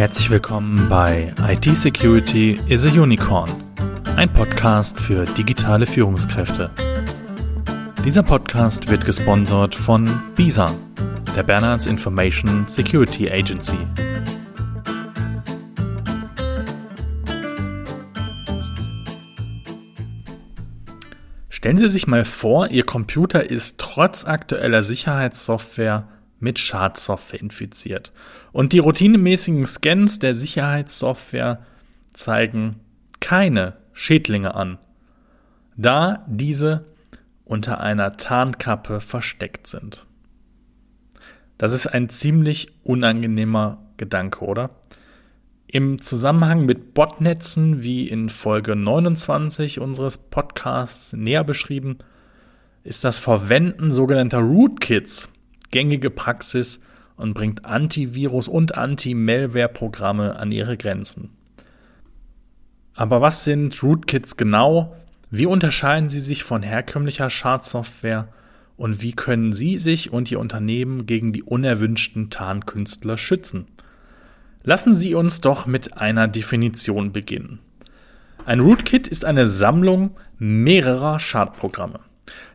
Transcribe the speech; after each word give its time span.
Herzlich 0.00 0.30
willkommen 0.30 0.88
bei 0.88 1.30
IT 1.46 1.76
Security 1.76 2.58
is 2.68 2.86
a 2.86 2.88
Unicorn, 2.88 3.50
ein 4.16 4.32
Podcast 4.32 4.98
für 4.98 5.26
digitale 5.26 5.86
Führungskräfte. 5.86 6.70
Dieser 8.02 8.22
Podcast 8.22 8.90
wird 8.90 9.04
gesponsert 9.04 9.74
von 9.74 10.08
BISA, 10.36 10.74
der 11.36 11.42
Bernards 11.42 11.86
Information 11.86 12.66
Security 12.66 13.30
Agency. 13.30 13.76
Stellen 21.50 21.76
Sie 21.76 21.90
sich 21.90 22.06
mal 22.06 22.24
vor, 22.24 22.68
Ihr 22.68 22.84
Computer 22.84 23.50
ist 23.50 23.76
trotz 23.76 24.24
aktueller 24.24 24.82
Sicherheitssoftware 24.82 26.08
mit 26.40 26.58
Schadsoftware 26.58 27.40
infiziert. 27.40 28.12
Und 28.52 28.72
die 28.72 28.78
routinemäßigen 28.78 29.66
Scans 29.66 30.18
der 30.18 30.34
Sicherheitssoftware 30.34 31.64
zeigen 32.12 32.80
keine 33.20 33.76
Schädlinge 33.92 34.54
an, 34.54 34.78
da 35.76 36.24
diese 36.26 36.86
unter 37.44 37.80
einer 37.80 38.16
Tarnkappe 38.16 39.00
versteckt 39.00 39.66
sind. 39.66 40.06
Das 41.58 41.74
ist 41.74 41.86
ein 41.86 42.08
ziemlich 42.08 42.68
unangenehmer 42.84 43.78
Gedanke, 43.96 44.44
oder? 44.44 44.70
Im 45.66 46.00
Zusammenhang 46.00 46.64
mit 46.64 46.94
Botnetzen, 46.94 47.82
wie 47.82 48.08
in 48.08 48.28
Folge 48.28 48.74
29 48.74 49.78
unseres 49.78 50.18
Podcasts 50.18 51.12
näher 51.12 51.44
beschrieben, 51.44 51.98
ist 52.82 53.04
das 53.04 53.18
Verwenden 53.18 53.92
sogenannter 53.92 54.38
Rootkits 54.38 55.28
gängige 55.70 56.10
Praxis 56.10 56.80
und 57.16 57.34
bringt 57.34 57.64
Antivirus- 57.64 58.48
und 58.48 58.74
Anti-Malware-Programme 58.74 60.36
an 60.36 60.52
ihre 60.52 60.76
Grenzen. 60.76 61.30
Aber 62.94 63.20
was 63.20 63.44
sind 63.44 63.82
Rootkits 63.82 64.36
genau? 64.36 64.96
Wie 65.30 65.46
unterscheiden 65.46 66.10
sie 66.10 66.20
sich 66.20 66.44
von 66.44 66.62
herkömmlicher 66.62 67.30
Schadsoftware? 67.30 68.28
Und 68.76 69.02
wie 69.02 69.12
können 69.12 69.52
Sie 69.52 69.76
sich 69.76 70.10
und 70.10 70.30
Ihr 70.30 70.40
Unternehmen 70.40 71.04
gegen 71.04 71.34
die 71.34 71.42
unerwünschten 71.42 72.30
Tarnkünstler 72.30 73.18
schützen? 73.18 73.66
Lassen 74.62 74.94
Sie 74.94 75.14
uns 75.14 75.42
doch 75.42 75.66
mit 75.66 75.98
einer 75.98 76.28
Definition 76.28 77.12
beginnen. 77.12 77.58
Ein 78.46 78.60
Rootkit 78.60 79.06
ist 79.06 79.26
eine 79.26 79.46
Sammlung 79.46 80.16
mehrerer 80.38 81.20
Schadprogramme. 81.20 82.00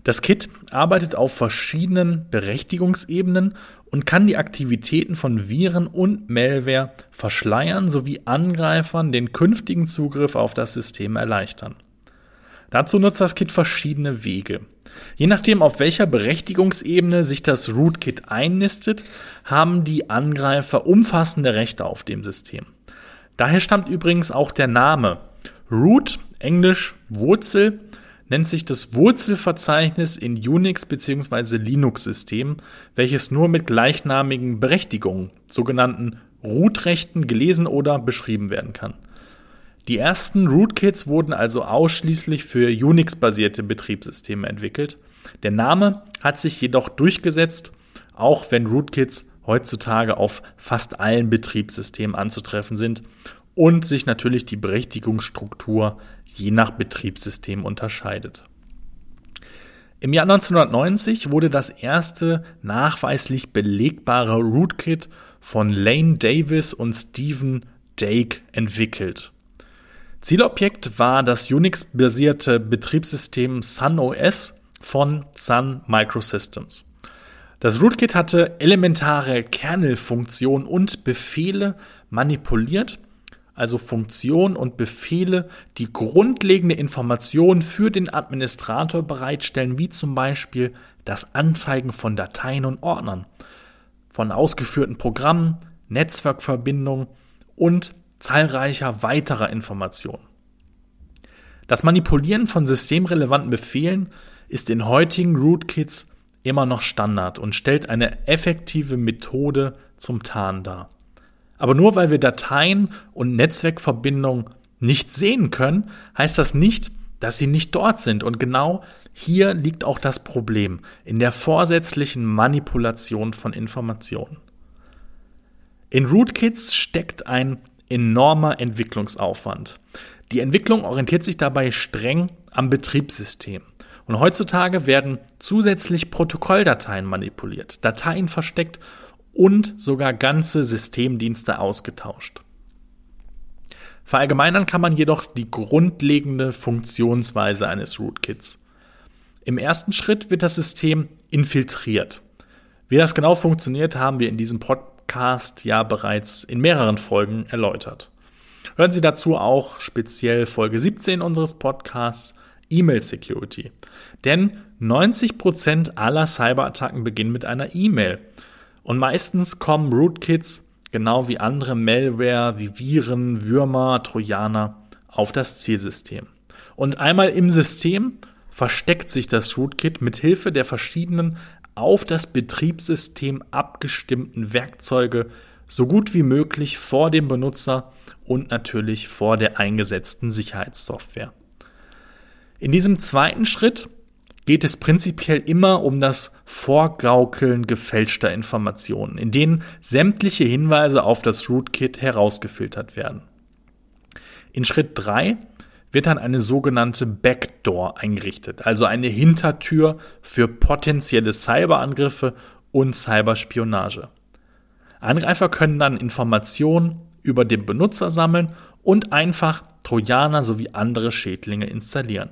Das 0.04 0.22
Kit 0.22 0.50
arbeitet 0.72 1.16
auf 1.16 1.34
verschiedenen 1.34 2.30
Berechtigungsebenen 2.30 3.56
und 3.86 4.06
kann 4.06 4.28
die 4.28 4.38
Aktivitäten 4.38 5.16
von 5.16 5.50
Viren 5.50 5.88
und 5.88 6.30
Malware 6.30 6.92
verschleiern 7.12 7.90
sowie 7.90 8.22
Angreifern 8.26 9.12
den 9.12 9.32
künftigen 9.32 9.88
Zugriff 9.88 10.36
auf 10.36 10.54
das 10.54 10.74
System 10.74 11.16
erleichtern. 11.16 11.76
Dazu 12.70 13.00
nutzt 13.00 13.22
das 13.22 13.36
Kit 13.36 13.52
verschiedene 13.52 14.24
Wege. 14.24 14.62
Je 15.16 15.28
nachdem, 15.28 15.62
auf 15.62 15.80
welcher 15.80 16.06
Berechtigungsebene 16.06 17.24
sich 17.24 17.44
das 17.44 17.74
Rootkit 17.74 18.30
einnistet, 18.30 19.04
haben 19.44 19.84
die 19.84 20.10
Angreifer 20.10 20.86
umfassende 20.88 21.54
Rechte 21.54 21.86
auf 21.86 22.04
dem 22.04 22.24
System. 22.24 22.66
Daher 23.38 23.60
stammt 23.60 23.90
übrigens 23.90 24.32
auch 24.32 24.52
der 24.52 24.68
Name. 24.68 25.20
Root, 25.70 26.20
englisch 26.40 26.96
Wurzel, 27.10 27.80
nennt 28.30 28.48
sich 28.48 28.66
das 28.66 28.94
Wurzelverzeichnis 28.94 30.18
in 30.18 30.36
Unix 30.38 30.86
bzw. 30.86 31.58
Linux-Systemen, 31.58 32.58
welches 32.96 33.32
nur 33.32 33.48
mit 33.48 33.68
gleichnamigen 33.68 34.60
Berechtigungen, 34.60 35.32
sogenannten 35.48 36.18
Root-Rechten, 36.44 37.28
gelesen 37.28 37.68
oder 37.68 38.00
beschrieben 38.00 38.50
werden 38.50 38.74
kann. 38.74 38.94
Die 39.88 39.98
ersten 40.00 40.48
Rootkits 40.48 41.08
wurden 41.08 41.34
also 41.34 41.64
ausschließlich 41.64 42.44
für 42.44 42.68
Unix-basierte 42.70 43.62
Betriebssysteme 43.62 44.48
entwickelt. 44.48 44.98
Der 45.44 45.52
Name 45.52 46.02
hat 46.22 46.40
sich 46.40 46.60
jedoch 46.60 46.90
durchgesetzt, 46.90 47.72
auch 48.16 48.52
wenn 48.52 48.66
Rootkits 48.66 49.28
heutzutage 49.46 50.18
auf 50.18 50.42
fast 50.58 51.00
allen 51.00 51.30
Betriebssystemen 51.30 52.16
anzutreffen 52.16 52.78
sind 52.78 53.04
und 53.56 53.86
sich 53.86 54.06
natürlich 54.06 54.46
die 54.46 54.58
Berechtigungsstruktur 54.58 55.98
je 56.26 56.52
nach 56.52 56.72
Betriebssystem 56.72 57.66
unterscheidet. 57.66 58.44
Im 60.02 60.14
Jahr 60.14 60.24
1990 60.24 61.32
wurde 61.32 61.50
das 61.50 61.70
erste 61.70 62.44
nachweislich 62.62 63.54
belegbare 63.54 64.36
Rootkit 64.36 65.10
von 65.40 65.70
Lane 65.70 66.18
Davis 66.18 66.74
und 66.74 66.94
Stephen 66.94 67.66
Dake 67.96 68.42
entwickelt. 68.52 69.32
Zielobjekt 70.22 71.00
war 71.00 71.24
das 71.24 71.50
Unix-basierte 71.50 72.60
Betriebssystem 72.60 73.62
Sun 73.62 74.00
OS 74.00 74.54
von 74.82 75.26
Sun 75.36 75.82
Microsystems. 75.88 76.86
Das 77.60 77.82
Rootkit 77.82 78.16
hatte 78.16 78.60
elementare 78.60 79.44
Kernelfunktionen 79.44 80.68
und 80.68 81.04
Befehle 81.04 81.76
manipuliert 82.10 83.00
also 83.56 83.78
Funktionen 83.78 84.58
und 84.58 84.78
Befehle, 84.78 85.50
die 85.78 85.92
grundlegende 85.92 86.76
Informationen 86.76 87.62
für 87.62 87.90
den 87.90 88.14
Administrator 88.14 89.02
bereitstellen, 89.02 89.80
wie 89.80 89.90
zum 89.90 90.14
Beispiel 90.14 90.74
das 91.06 91.34
Anzeigen 91.34 91.92
von 91.92 92.16
Dateien 92.16 92.66
und 92.66 92.84
Ordnern, 92.84 93.26
von 94.10 94.32
ausgeführten 94.32 94.98
Programmen, 94.98 95.58
Netzwerkverbindungen 95.88 97.08
und 97.56 97.96
zahlreicher 98.20 99.04
weiterer 99.04 99.50
Informationen. 99.50 100.24
Das 101.68 101.84
Manipulieren 101.84 102.48
von 102.48 102.68
systemrelevanten 102.68 103.50
Befehlen 103.50 104.10
ist 104.50 104.70
in 104.70 104.86
heutigen 104.86 105.36
Rootkits 105.36 106.08
immer 106.44 106.66
noch 106.66 106.82
Standard 106.82 107.40
und 107.40 107.56
stellt 107.56 107.90
eine 107.90 108.28
effektive 108.28 108.98
Methode 108.98 109.76
zum 109.98 110.22
Tarn 110.22 110.62
dar. 110.64 110.90
Aber 111.58 111.74
nur 111.74 111.96
weil 111.96 112.12
wir 112.12 112.20
Dateien 112.20 112.90
und 113.14 113.36
Netzwerkverbindungen 113.36 114.46
nicht 114.80 115.12
sehen 115.12 115.52
können, 115.52 115.90
heißt 116.18 116.38
das 116.38 116.54
nicht, 116.54 116.92
dass 117.20 117.38
sie 117.38 117.48
nicht 117.48 117.74
dort 117.74 118.02
sind. 118.02 118.24
Und 118.24 118.40
genau 118.40 118.84
hier 119.14 119.54
liegt 119.54 119.84
auch 119.84 120.00
das 120.00 120.24
Problem 120.24 120.82
in 121.06 121.20
der 121.20 121.32
vorsätzlichen 121.32 122.26
Manipulation 122.26 123.34
von 123.34 123.54
Informationen. 123.54 124.38
In 125.90 126.06
Rootkits 126.06 126.76
steckt 126.76 127.26
ein 127.26 127.60
enormer 127.88 128.60
Entwicklungsaufwand. 128.60 129.80
Die 130.32 130.42
Entwicklung 130.42 130.84
orientiert 130.84 131.24
sich 131.24 131.38
dabei 131.38 131.72
streng 131.72 132.30
am 132.52 132.70
Betriebssystem. 132.70 133.62
Und 134.06 134.20
heutzutage 134.20 134.86
werden 134.86 135.20
zusätzlich 135.40 136.12
Protokolldateien 136.12 137.06
manipuliert, 137.06 137.84
Dateien 137.86 138.28
versteckt 138.28 138.80
und 139.36 139.80
sogar 139.80 140.14
ganze 140.14 140.64
Systemdienste 140.64 141.60
ausgetauscht. 141.60 142.42
Verallgemeinern 144.04 144.66
kann 144.66 144.82
man 144.82 144.96
jedoch 144.96 145.26
die 145.26 145.50
grundlegende 145.50 146.52
Funktionsweise 146.52 147.68
eines 147.68 148.00
Rootkits. 148.00 148.60
Im 149.44 149.58
ersten 149.58 149.94
Schritt 149.94 150.32
wird 150.32 150.42
das 150.42 150.56
System 150.56 151.10
infiltriert. 151.30 152.22
Wie 152.88 152.98
das 152.98 153.16
genau 153.16 153.36
funktioniert, 153.36 153.96
haben 153.96 154.20
wir 154.20 154.30
in 154.30 154.38
diesem 154.38 154.60
Podcast 154.60 155.66
ja 155.66 155.84
bereits 155.84 156.44
in 156.44 156.62
mehreren 156.62 156.98
Folgen 156.98 157.46
erläutert. 157.50 158.12
Hören 158.76 158.92
Sie 158.92 159.02
dazu 159.02 159.38
auch 159.38 159.82
speziell 159.82 160.46
Folge 160.46 160.80
17 160.80 161.22
unseres 161.22 161.56
Podcasts 161.56 162.36
E-Mail 162.70 163.02
Security. 163.02 163.72
Denn 164.24 164.52
90% 164.82 165.96
aller 165.96 166.26
Cyberattacken 166.26 167.04
beginnen 167.04 167.32
mit 167.32 167.46
einer 167.46 167.74
E-Mail. 167.74 168.20
Und 168.86 169.00
meistens 169.00 169.58
kommen 169.58 169.92
Rootkits, 169.92 170.62
genau 170.92 171.28
wie 171.28 171.40
andere 171.40 171.74
Malware 171.74 172.60
wie 172.60 172.78
Viren, 172.78 173.44
Würmer, 173.44 174.04
Trojaner, 174.04 174.78
auf 175.08 175.32
das 175.32 175.58
Zielsystem. 175.58 176.28
Und 176.76 177.00
einmal 177.00 177.30
im 177.30 177.50
System 177.50 178.20
versteckt 178.48 179.10
sich 179.10 179.26
das 179.26 179.58
Rootkit 179.58 180.04
mit 180.04 180.18
Hilfe 180.18 180.52
der 180.52 180.66
verschiedenen 180.66 181.38
auf 181.74 182.06
das 182.06 182.28
Betriebssystem 182.28 183.44
abgestimmten 183.50 184.54
Werkzeuge 184.54 185.32
so 185.68 185.88
gut 185.88 186.14
wie 186.14 186.24
möglich 186.24 186.78
vor 186.78 187.10
dem 187.10 187.28
Benutzer 187.28 187.92
und 188.24 188.52
natürlich 188.52 189.08
vor 189.08 189.36
der 189.38 189.60
eingesetzten 189.60 190.32
Sicherheitssoftware. 190.32 191.34
In 192.60 192.72
diesem 192.72 193.00
zweiten 193.00 193.48
Schritt 193.48 193.90
geht 194.46 194.64
es 194.64 194.78
prinzipiell 194.78 195.40
immer 195.40 195.84
um 195.84 196.00
das 196.00 196.32
Vorgaukeln 196.46 197.68
gefälschter 197.68 198.32
Informationen, 198.32 199.18
in 199.18 199.32
denen 199.32 199.64
sämtliche 199.80 200.44
Hinweise 200.44 201.04
auf 201.04 201.22
das 201.22 201.50
Rootkit 201.50 202.02
herausgefiltert 202.02 202.96
werden. 202.96 203.24
In 204.54 204.66
Schritt 204.66 204.92
3 204.94 205.38
wird 205.92 206.08
dann 206.08 206.18
eine 206.18 206.42
sogenannte 206.42 207.06
Backdoor 207.06 208.00
eingerichtet, 208.00 208.66
also 208.66 208.86
eine 208.86 209.08
Hintertür 209.08 209.98
für 210.22 210.48
potenzielle 210.48 211.34
Cyberangriffe 211.34 212.36
und 212.72 212.96
Cyberspionage. 212.96 214.10
Angreifer 215.00 215.50
können 215.50 215.80
dann 215.80 215.98
Informationen 215.98 217.02
über 217.24 217.46
den 217.46 217.66
Benutzer 217.66 218.12
sammeln 218.12 218.54
und 218.84 219.12
einfach 219.14 219.64
Trojaner 219.84 220.44
sowie 220.44 220.70
andere 220.74 221.12
Schädlinge 221.12 221.68
installieren. 221.68 222.30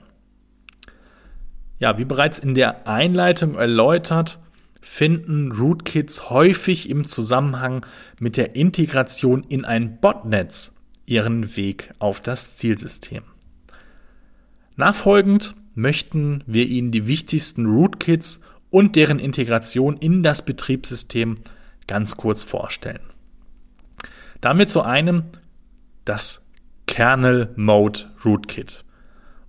Ja, 1.84 1.98
wie 1.98 2.06
bereits 2.06 2.40
in 2.40 2.56
der 2.56 2.88
Einleitung 2.88 3.56
erläutert, 3.56 4.40
finden 4.80 5.52
Rootkits 5.52 6.30
häufig 6.30 6.90
im 6.90 7.06
Zusammenhang 7.06 7.86
mit 8.20 8.38
der 8.38 8.56
Integration 8.56 9.44
in 9.44 9.66
ein 9.66 10.00
Botnetz 10.00 10.74
ihren 11.06 11.58
Weg 11.58 11.94
auf 12.00 12.22
das 12.22 12.56
Zielsystem. 12.56 13.24
Nachfolgend 14.78 15.56
möchten 15.76 16.46
wir 16.46 16.68
Ihnen 16.68 16.92
die 16.92 17.06
wichtigsten 17.06 17.66
Rootkits 17.66 18.40
und 18.70 18.96
deren 18.96 19.20
Integration 19.20 19.98
in 19.98 20.24
das 20.24 20.46
Betriebssystem 20.46 21.40
ganz 21.86 22.16
kurz 22.16 22.46
vorstellen. 22.46 23.04
Damit 24.40 24.70
zu 24.70 24.84
einem 24.84 25.24
das 26.06 26.46
Kernel 26.88 27.50
Mode 27.58 28.06
Rootkit. 28.24 28.86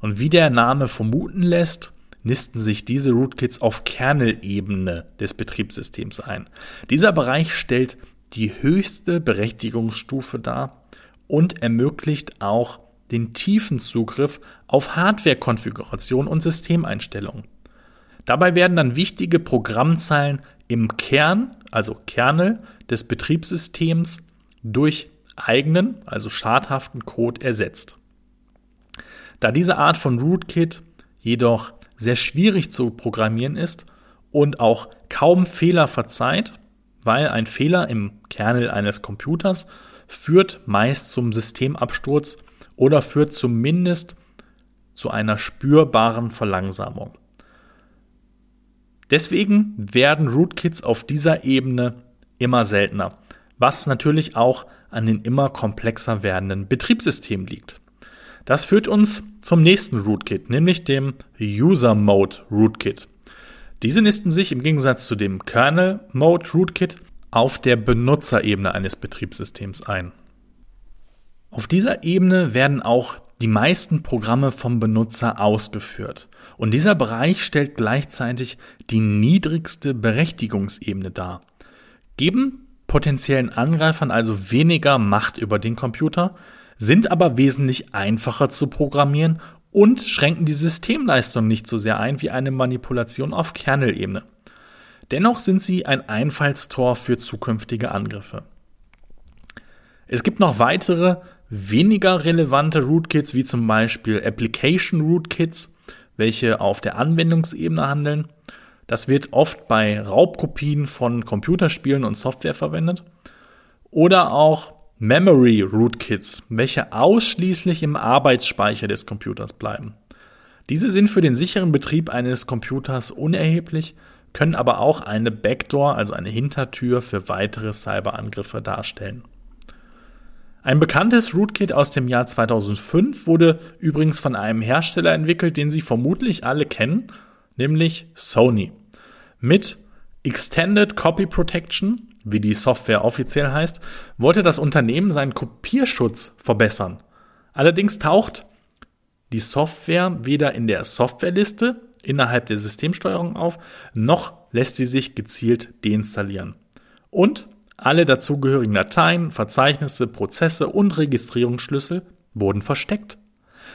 Und 0.00 0.18
wie 0.18 0.30
der 0.30 0.50
Name 0.50 0.88
vermuten 0.88 1.40
lässt, 1.40 1.92
nisten 2.24 2.58
sich 2.58 2.84
diese 2.84 3.12
Rootkits 3.12 3.60
auf 3.62 3.84
Kernel-Ebene 3.84 5.06
des 5.20 5.34
Betriebssystems 5.34 6.20
ein. 6.20 6.48
Dieser 6.90 7.12
Bereich 7.12 7.54
stellt 7.54 7.96
die 8.32 8.52
höchste 8.60 9.20
Berechtigungsstufe 9.20 10.40
dar 10.40 10.82
und 11.28 11.62
ermöglicht 11.62 12.40
auch 12.42 12.80
den 13.10 13.32
tiefen 13.32 13.78
Zugriff 13.78 14.40
auf 14.66 14.96
Hardware-Konfiguration 14.96 16.26
und 16.26 16.42
Systemeinstellungen. 16.42 17.44
Dabei 18.24 18.54
werden 18.54 18.76
dann 18.76 18.96
wichtige 18.96 19.38
Programmzeilen 19.38 20.40
im 20.66 20.96
Kern, 20.96 21.54
also 21.70 21.96
Kernel 22.06 22.60
des 22.88 23.04
Betriebssystems 23.04 24.18
durch 24.62 25.10
eigenen, 25.36 25.96
also 26.06 26.30
schadhaften 26.30 27.04
Code 27.04 27.44
ersetzt. 27.44 27.98
Da 29.40 29.52
diese 29.52 29.76
Art 29.76 29.96
von 29.96 30.18
Rootkit 30.18 30.82
jedoch 31.20 31.74
sehr 31.96 32.16
schwierig 32.16 32.70
zu 32.70 32.90
programmieren 32.90 33.56
ist 33.56 33.86
und 34.30 34.60
auch 34.60 34.88
kaum 35.08 35.46
Fehler 35.46 35.86
verzeiht, 35.86 36.52
weil 37.02 37.28
ein 37.28 37.46
Fehler 37.46 37.88
im 37.88 38.12
Kernel 38.28 38.70
eines 38.70 39.02
Computers 39.02 39.66
führt 40.06 40.60
meist 40.66 41.12
zum 41.12 41.32
Systemabsturz 41.32 42.36
oder 42.76 43.02
führt 43.02 43.34
zumindest 43.34 44.16
zu 44.94 45.10
einer 45.10 45.38
spürbaren 45.38 46.30
Verlangsamung. 46.30 47.16
Deswegen 49.10 49.74
werden 49.76 50.28
Rootkits 50.28 50.82
auf 50.82 51.04
dieser 51.04 51.44
Ebene 51.44 52.02
immer 52.38 52.64
seltener, 52.64 53.18
was 53.58 53.86
natürlich 53.86 54.34
auch 54.36 54.66
an 54.90 55.06
den 55.06 55.22
immer 55.22 55.50
komplexer 55.50 56.22
werdenden 56.22 56.68
Betriebssystemen 56.68 57.46
liegt. 57.46 57.80
Das 58.44 58.64
führt 58.64 58.88
uns 58.88 59.24
zum 59.40 59.62
nächsten 59.62 60.00
Rootkit, 60.00 60.50
nämlich 60.50 60.84
dem 60.84 61.14
User 61.40 61.94
Mode 61.94 62.36
Rootkit. 62.50 63.08
Diese 63.82 64.02
nisten 64.02 64.30
sich 64.32 64.52
im 64.52 64.62
Gegensatz 64.62 65.06
zu 65.06 65.14
dem 65.14 65.44
Kernel 65.44 66.00
Mode 66.12 66.50
Rootkit 66.52 66.96
auf 67.30 67.58
der 67.58 67.76
Benutzerebene 67.76 68.74
eines 68.74 68.96
Betriebssystems 68.96 69.82
ein. 69.82 70.12
Auf 71.50 71.66
dieser 71.66 72.04
Ebene 72.04 72.54
werden 72.54 72.82
auch 72.82 73.16
die 73.40 73.48
meisten 73.48 74.02
Programme 74.02 74.52
vom 74.52 74.78
Benutzer 74.78 75.40
ausgeführt. 75.40 76.28
Und 76.56 76.72
dieser 76.72 76.94
Bereich 76.94 77.44
stellt 77.44 77.76
gleichzeitig 77.76 78.58
die 78.90 79.00
niedrigste 79.00 79.94
Berechtigungsebene 79.94 81.10
dar. 81.10 81.40
Geben 82.16 82.68
potenziellen 82.86 83.50
Angreifern 83.50 84.10
also 84.10 84.52
weniger 84.52 84.98
Macht 84.98 85.38
über 85.38 85.58
den 85.58 85.74
Computer, 85.74 86.36
sind 86.76 87.10
aber 87.10 87.36
wesentlich 87.36 87.94
einfacher 87.94 88.50
zu 88.50 88.66
programmieren 88.68 89.40
und 89.70 90.00
schränken 90.02 90.44
die 90.44 90.54
Systemleistung 90.54 91.46
nicht 91.46 91.66
so 91.66 91.78
sehr 91.78 91.98
ein 91.98 92.22
wie 92.22 92.30
eine 92.30 92.50
Manipulation 92.50 93.34
auf 93.34 93.54
Kernelebene. 93.54 94.22
Dennoch 95.10 95.40
sind 95.40 95.62
sie 95.62 95.86
ein 95.86 96.08
Einfallstor 96.08 96.96
für 96.96 97.18
zukünftige 97.18 97.90
Angriffe. 97.90 98.44
Es 100.06 100.22
gibt 100.22 100.40
noch 100.40 100.58
weitere, 100.58 101.16
weniger 101.50 102.24
relevante 102.24 102.82
Rootkits, 102.82 103.34
wie 103.34 103.44
zum 103.44 103.66
Beispiel 103.66 104.22
Application 104.24 105.00
Rootkits, 105.00 105.74
welche 106.16 106.60
auf 106.60 106.80
der 106.80 106.96
Anwendungsebene 106.96 107.88
handeln. 107.88 108.28
Das 108.86 109.08
wird 109.08 109.32
oft 109.32 109.66
bei 109.66 110.00
Raubkopien 110.00 110.86
von 110.86 111.24
Computerspielen 111.24 112.04
und 112.04 112.16
Software 112.16 112.54
verwendet. 112.54 113.02
Oder 113.90 114.32
auch 114.32 114.74
Memory 114.98 115.62
Rootkits, 115.62 116.44
welche 116.48 116.92
ausschließlich 116.92 117.82
im 117.82 117.96
Arbeitsspeicher 117.96 118.86
des 118.86 119.06
Computers 119.06 119.52
bleiben. 119.52 119.94
Diese 120.70 120.90
sind 120.90 121.08
für 121.08 121.20
den 121.20 121.34
sicheren 121.34 121.72
Betrieb 121.72 122.10
eines 122.10 122.46
Computers 122.46 123.10
unerheblich, 123.10 123.96
können 124.32 124.54
aber 124.54 124.78
auch 124.78 125.00
eine 125.00 125.30
Backdoor, 125.30 125.96
also 125.96 126.14
eine 126.14 126.30
Hintertür 126.30 127.02
für 127.02 127.28
weitere 127.28 127.72
Cyberangriffe 127.72 128.62
darstellen. 128.62 129.24
Ein 130.62 130.80
bekanntes 130.80 131.34
Rootkit 131.34 131.72
aus 131.72 131.90
dem 131.90 132.08
Jahr 132.08 132.26
2005 132.26 133.26
wurde 133.26 133.58
übrigens 133.80 134.18
von 134.18 134.34
einem 134.34 134.62
Hersteller 134.62 135.12
entwickelt, 135.12 135.56
den 135.56 135.70
Sie 135.70 135.82
vermutlich 135.82 136.44
alle 136.44 136.66
kennen, 136.66 137.08
nämlich 137.56 138.06
Sony. 138.14 138.72
Mit 139.40 139.76
Extended 140.22 140.96
Copy 140.96 141.26
Protection 141.26 142.13
wie 142.24 142.40
die 142.40 142.54
Software 142.54 143.04
offiziell 143.04 143.52
heißt, 143.52 143.80
wollte 144.18 144.42
das 144.42 144.58
Unternehmen 144.58 145.10
seinen 145.10 145.34
Kopierschutz 145.34 146.34
verbessern. 146.38 147.02
Allerdings 147.52 147.98
taucht 147.98 148.46
die 149.32 149.40
Software 149.40 150.24
weder 150.24 150.54
in 150.54 150.66
der 150.66 150.84
Softwareliste 150.84 151.80
innerhalb 152.02 152.46
der 152.46 152.56
Systemsteuerung 152.56 153.36
auf, 153.36 153.58
noch 153.94 154.34
lässt 154.52 154.76
sie 154.76 154.84
sich 154.84 155.14
gezielt 155.14 155.72
deinstallieren. 155.84 156.54
Und 157.10 157.48
alle 157.76 158.04
dazugehörigen 158.04 158.74
Dateien, 158.74 159.30
Verzeichnisse, 159.30 160.06
Prozesse 160.06 160.68
und 160.68 160.96
Registrierungsschlüssel 160.96 162.02
wurden 162.34 162.62
versteckt. 162.62 163.18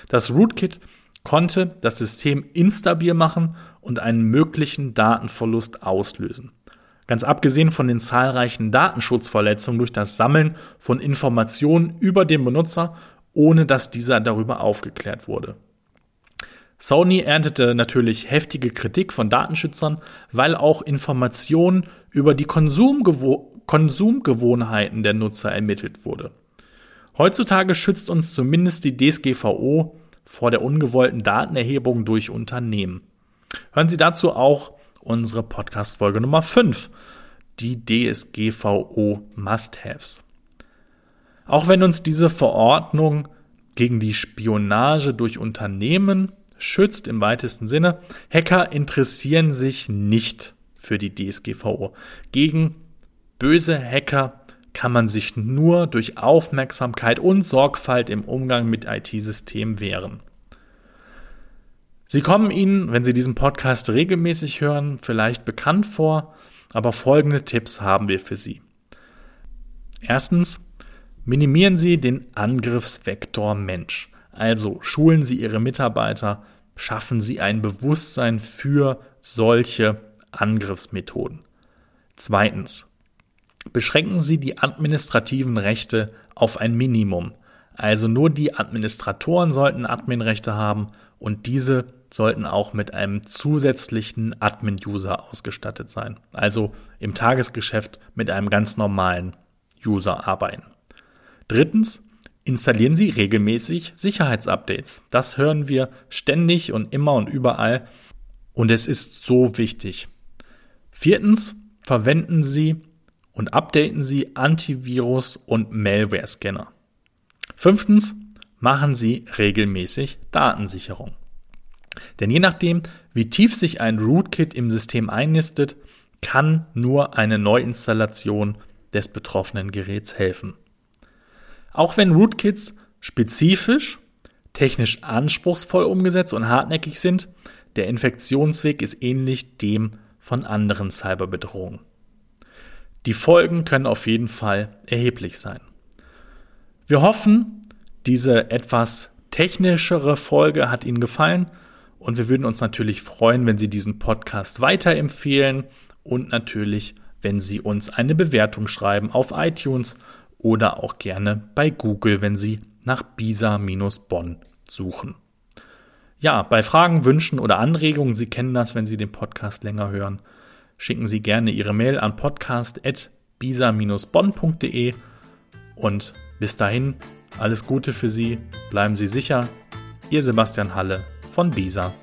Das 0.08 0.32
Rootkit 0.32 0.80
konnte 1.24 1.76
das 1.82 1.98
System 1.98 2.46
instabil 2.54 3.14
machen 3.14 3.56
und 3.82 4.00
einen 4.00 4.24
möglichen 4.24 4.94
Datenverlust 4.94 5.84
auslösen. 5.84 6.52
Ganz 7.10 7.24
abgesehen 7.24 7.72
von 7.72 7.88
den 7.88 8.00
zahlreichen 8.00 8.70
Datenschutzverletzungen 8.70 9.80
durch 9.80 9.92
das 9.92 10.16
Sammeln 10.16 10.56
von 10.78 11.00
Informationen 11.00 11.96
über 12.00 12.24
den 12.24 12.46
Benutzer, 12.46 12.96
ohne 13.34 13.66
dass 13.66 13.90
dieser 13.90 14.20
darüber 14.20 14.62
aufgeklärt 14.62 15.28
wurde. 15.28 15.56
Sony 16.78 17.22
erntete 17.22 17.74
natürlich 17.74 18.30
heftige 18.30 18.70
Kritik 18.70 19.12
von 19.12 19.32
Datenschützern, 19.32 19.98
weil 20.32 20.54
auch 20.54 20.84
Informationen 20.84 21.88
über 22.12 22.36
die 22.36 22.44
Konsumgewo 22.44 23.50
Konsumgewohnheiten 23.66 25.02
der 25.02 25.16
Nutzer 25.16 25.52
ermittelt 25.52 26.06
wurde. 26.06 26.30
Heutzutage 27.18 27.74
schützt 27.74 28.12
uns 28.12 28.36
zumindest 28.36 28.84
die 28.84 28.96
DSGVO 28.96 30.00
vor 30.26 30.52
der 30.52 30.62
ungewollten 30.62 31.24
Datenerhebung 31.24 32.06
durch 32.06 32.30
Unternehmen. 32.30 33.02
Hören 33.74 33.90
Sie 33.90 33.98
dazu 33.98 34.32
auch 34.34 34.79
unsere 35.02 35.44
Podcast-Folge 35.44 36.22
Nummer 36.22 36.42
5, 36.42 36.90
die 37.60 37.84
DSGVO 37.84 39.24
Must-Haves. 39.36 40.24
Auch 41.46 41.68
wenn 41.68 41.84
uns 41.84 42.04
diese 42.04 42.30
Verordnung 42.30 43.28
gegen 43.76 44.00
die 44.00 44.14
Spionage 44.14 45.14
durch 45.14 45.38
Unternehmen 45.38 46.32
schützt 46.58 47.08
im 47.08 47.22
weitesten 47.22 47.68
Sinne, 47.68 48.00
Hacker 48.30 48.72
interessieren 48.72 49.54
sich 49.54 49.90
nicht 49.90 50.54
für 50.78 50.98
die 50.98 51.14
DSGVO. 51.14 51.94
Gegen 52.32 52.76
böse 53.40 53.80
Hacker 53.80 54.42
kann 54.74 54.92
man 54.92 55.08
sich 55.08 55.36
nur 55.36 55.88
durch 55.88 56.18
Aufmerksamkeit 56.18 57.20
und 57.20 57.42
Sorgfalt 57.42 58.10
im 58.10 58.24
Umgang 58.24 58.70
mit 58.70 58.86
IT-Systemen 58.86 59.80
wehren. 59.80 60.22
Sie 62.12 62.22
kommen 62.22 62.50
Ihnen, 62.50 62.92
wenn 62.92 63.04
Sie 63.04 63.14
diesen 63.14 63.36
Podcast 63.36 63.88
regelmäßig 63.88 64.62
hören, 64.62 64.98
vielleicht 65.00 65.46
bekannt 65.46 65.86
vor, 65.86 66.34
aber 66.74 66.92
folgende 66.92 67.46
Tipps 67.46 67.82
haben 67.82 68.08
wir 68.08 68.20
für 68.20 68.36
Sie. 68.36 68.64
Erstens, 70.02 70.60
minimieren 71.24 71.78
Sie 71.78 72.00
den 72.00 72.26
Angriffsvektor 72.34 73.54
Mensch. 73.54 74.10
Also 74.32 74.80
schulen 74.82 75.22
Sie 75.22 75.36
Ihre 75.36 75.60
Mitarbeiter, 75.60 76.42
schaffen 76.76 77.22
Sie 77.22 77.42
ein 77.42 77.62
Bewusstsein 77.62 78.40
für 78.40 79.00
solche 79.22 80.02
Angriffsmethoden. 80.32 81.42
Zweitens, 82.16 82.92
beschränken 83.72 84.20
Sie 84.20 84.40
die 84.40 84.58
administrativen 84.58 85.60
Rechte 85.60 86.12
auf 86.34 86.58
ein 86.58 86.74
Minimum. 86.74 87.34
Also 87.76 88.08
nur 88.08 88.32
die 88.32 88.56
Administratoren 88.56 89.54
sollten 89.54 89.86
Adminrechte 89.86 90.56
haben 90.56 90.88
und 91.20 91.46
diese 91.46 91.86
sollten 92.12 92.46
auch 92.46 92.74
mit 92.74 92.94
einem 92.94 93.26
zusätzlichen 93.26 94.40
Admin-User 94.42 95.30
ausgestattet 95.30 95.92
sein. 95.92 96.20
Also 96.32 96.74
im 97.00 97.14
Tagesgeschäft 97.14 98.00
mit 98.16 98.30
einem 98.32 98.50
ganz 98.50 98.78
normalen 98.78 99.36
User 99.86 100.28
arbeiten. 100.28 100.64
Drittens, 101.48 102.04
installieren 102.44 102.96
Sie 102.96 103.10
regelmäßig 103.10 103.94
Sicherheitsupdates. 103.96 105.04
Das 105.12 105.38
hören 105.38 105.68
wir 105.68 105.90
ständig 106.10 106.74
und 106.74 106.94
immer 106.94 107.14
und 107.14 107.30
überall 107.30 107.88
und 108.54 108.72
es 108.72 108.88
ist 108.88 109.26
so 109.26 109.58
wichtig. 109.58 110.08
Viertens, 110.92 111.56
verwenden 111.82 112.44
Sie 112.44 112.78
und 113.32 113.54
updaten 113.54 114.04
Sie 114.04 114.36
Antivirus 114.36 115.38
und 115.38 115.72
Malware-Scanner. 115.72 116.72
Fünftens, 117.56 118.16
machen 118.60 118.96
Sie 118.96 119.26
regelmäßig 119.38 120.20
Datensicherung. 120.32 121.14
Denn 122.20 122.30
je 122.30 122.40
nachdem, 122.40 122.84
wie 123.14 123.30
tief 123.30 123.56
sich 123.56 123.82
ein 123.82 124.00
Rootkit 124.00 124.54
im 124.54 124.70
System 124.70 125.10
einnistet, 125.10 125.76
kann 126.22 126.66
nur 126.74 127.18
eine 127.18 127.38
Neuinstallation 127.38 128.58
des 128.94 129.08
betroffenen 129.08 129.72
Geräts 129.72 130.18
helfen. 130.18 130.56
Auch 131.72 131.98
wenn 131.98 132.12
Rootkits 132.12 132.76
spezifisch, 133.00 134.00
technisch 134.54 135.04
anspruchsvoll 135.04 135.84
umgesetzt 135.84 136.34
und 136.34 136.48
hartnäckig 136.48 137.00
sind, 137.00 137.30
der 137.76 137.88
Infektionsweg 137.88 138.82
ist 138.82 139.02
ähnlich 139.04 139.58
dem 139.58 139.94
von 140.20 140.46
anderen 140.46 140.92
Cyberbedrohungen. 140.92 141.80
Die 143.06 143.14
Folgen 143.14 143.64
können 143.64 143.86
auf 143.86 144.08
jeden 144.08 144.28
Fall 144.28 144.76
erheblich 144.86 145.40
sein. 145.40 145.62
Wir 146.88 147.02
hoffen, 147.02 147.70
diese 148.06 148.52
etwas 148.52 149.12
technischere 149.32 150.18
Folge 150.18 150.70
hat 150.70 150.84
Ihnen 150.84 151.00
gefallen 151.00 151.50
und 152.00 152.18
wir 152.18 152.28
würden 152.30 152.46
uns 152.46 152.62
natürlich 152.62 153.02
freuen, 153.02 153.46
wenn 153.46 153.58
Sie 153.58 153.68
diesen 153.70 154.00
Podcast 154.00 154.62
weiterempfehlen 154.62 155.66
und 156.04 156.30
natürlich, 156.30 156.96
wenn 157.22 157.42
Sie 157.42 157.62
uns 157.62 157.90
eine 157.90 158.16
Bewertung 158.16 158.68
schreiben 158.68 159.12
auf 159.12 159.32
iTunes 159.36 159.98
oder 160.38 160.82
auch 160.82 160.98
gerne 160.98 161.44
bei 161.54 161.70
Google, 161.70 162.22
wenn 162.22 162.38
Sie 162.38 162.62
nach 162.86 163.04
BISA-Bonn 163.04 164.38
suchen. 164.68 165.16
Ja, 166.20 166.42
bei 166.44 166.64
Fragen, 166.64 167.04
Wünschen 167.06 167.40
oder 167.40 167.60
Anregungen, 167.60 168.16
Sie 168.16 168.28
kennen 168.28 168.54
das, 168.54 168.76
wenn 168.76 168.86
Sie 168.86 168.96
den 168.98 169.12
Podcast 169.12 169.66
länger 169.66 169.90
hören, 169.90 170.22
schicken 170.78 171.08
Sie 171.08 171.22
gerne 171.22 171.52
Ihre 171.52 171.74
Mail 171.74 172.00
an 172.00 172.16
podcast.bisa-bonn.de 172.16 174.94
und 175.76 176.14
bis 176.40 176.56
dahin 176.56 176.96
alles 177.38 177.66
Gute 177.66 177.92
für 177.94 178.10
Sie, 178.10 178.38
bleiben 178.70 178.96
Sie 178.96 179.08
sicher. 179.08 179.50
Ihr 180.10 180.24
Sebastian 180.24 180.74
Halle 180.76 181.04
von 181.40 181.52
BISA. 181.52 181.94